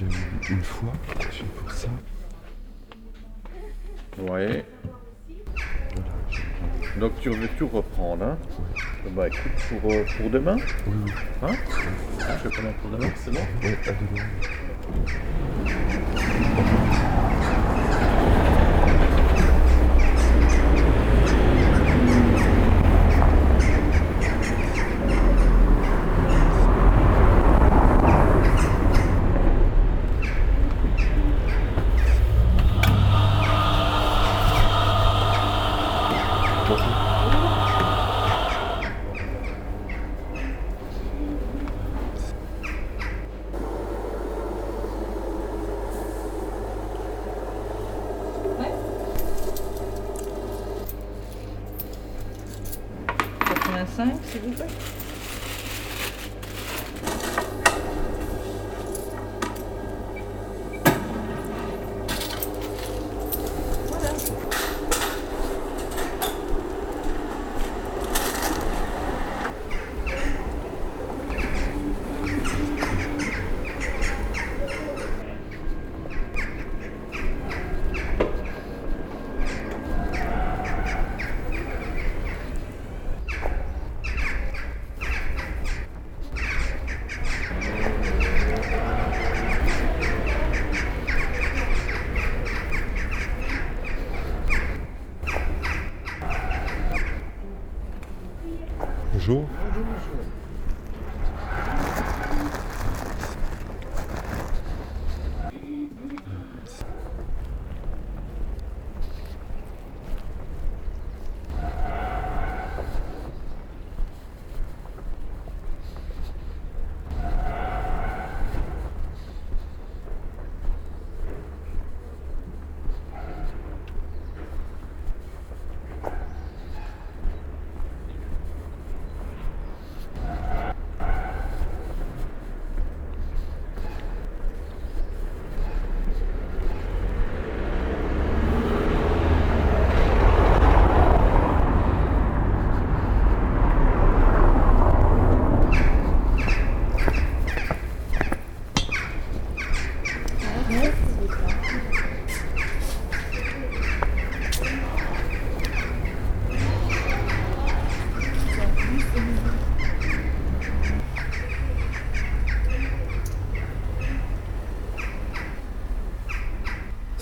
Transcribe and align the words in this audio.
une 0.00 0.62
fois, 0.62 0.92
j'ai 1.32 1.44
pour 1.44 1.70
ça. 1.72 1.88
Ouais. 4.18 4.64
Je. 6.30 7.00
Donc 7.00 7.12
tu 7.20 7.30
veux 7.30 7.48
tout 7.58 7.68
reprendre, 7.68 8.24
hein 8.24 8.38
Bah 9.10 9.28
écoute, 9.28 9.52
pour, 9.68 9.92
euh, 9.92 10.04
pour 10.16 10.30
demain 10.30 10.56
Oui, 10.86 10.94
oui. 11.04 11.12
Hein 11.42 11.52
Ah, 12.20 12.36
Je 12.42 12.48
fais 12.48 12.56
comment 12.56 12.72
pour 12.82 12.90
demain, 12.90 13.10
c'est 13.16 13.32
bon 13.32 13.40
Ouais, 13.62 13.78
à 13.86 13.92
demain. 13.92 14.24
Quatre-vingt-cinq, 53.98 54.30
s'il 54.30 54.40
vous 54.42 54.50
plaît. 54.52 54.97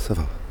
Ça 0.06 0.14
va. 0.14 0.45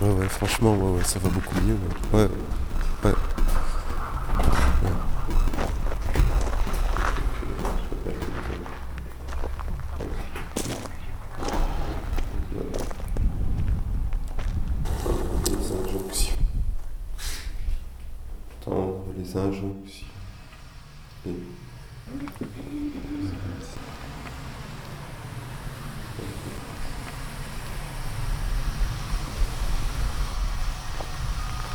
Ouais, 0.00 0.10
ouais, 0.10 0.28
franchement, 0.28 0.74
ouais, 0.76 0.98
ouais, 0.98 1.04
ça 1.04 1.18
va 1.18 1.28
beaucoup 1.28 1.54
mieux. 1.60 1.76
Ouais, 2.12 2.20
ouais. 2.22 3.10
ouais. 3.10 3.14
Les 19.16 19.36
injonctions. 19.36 20.06
Les 21.26 21.32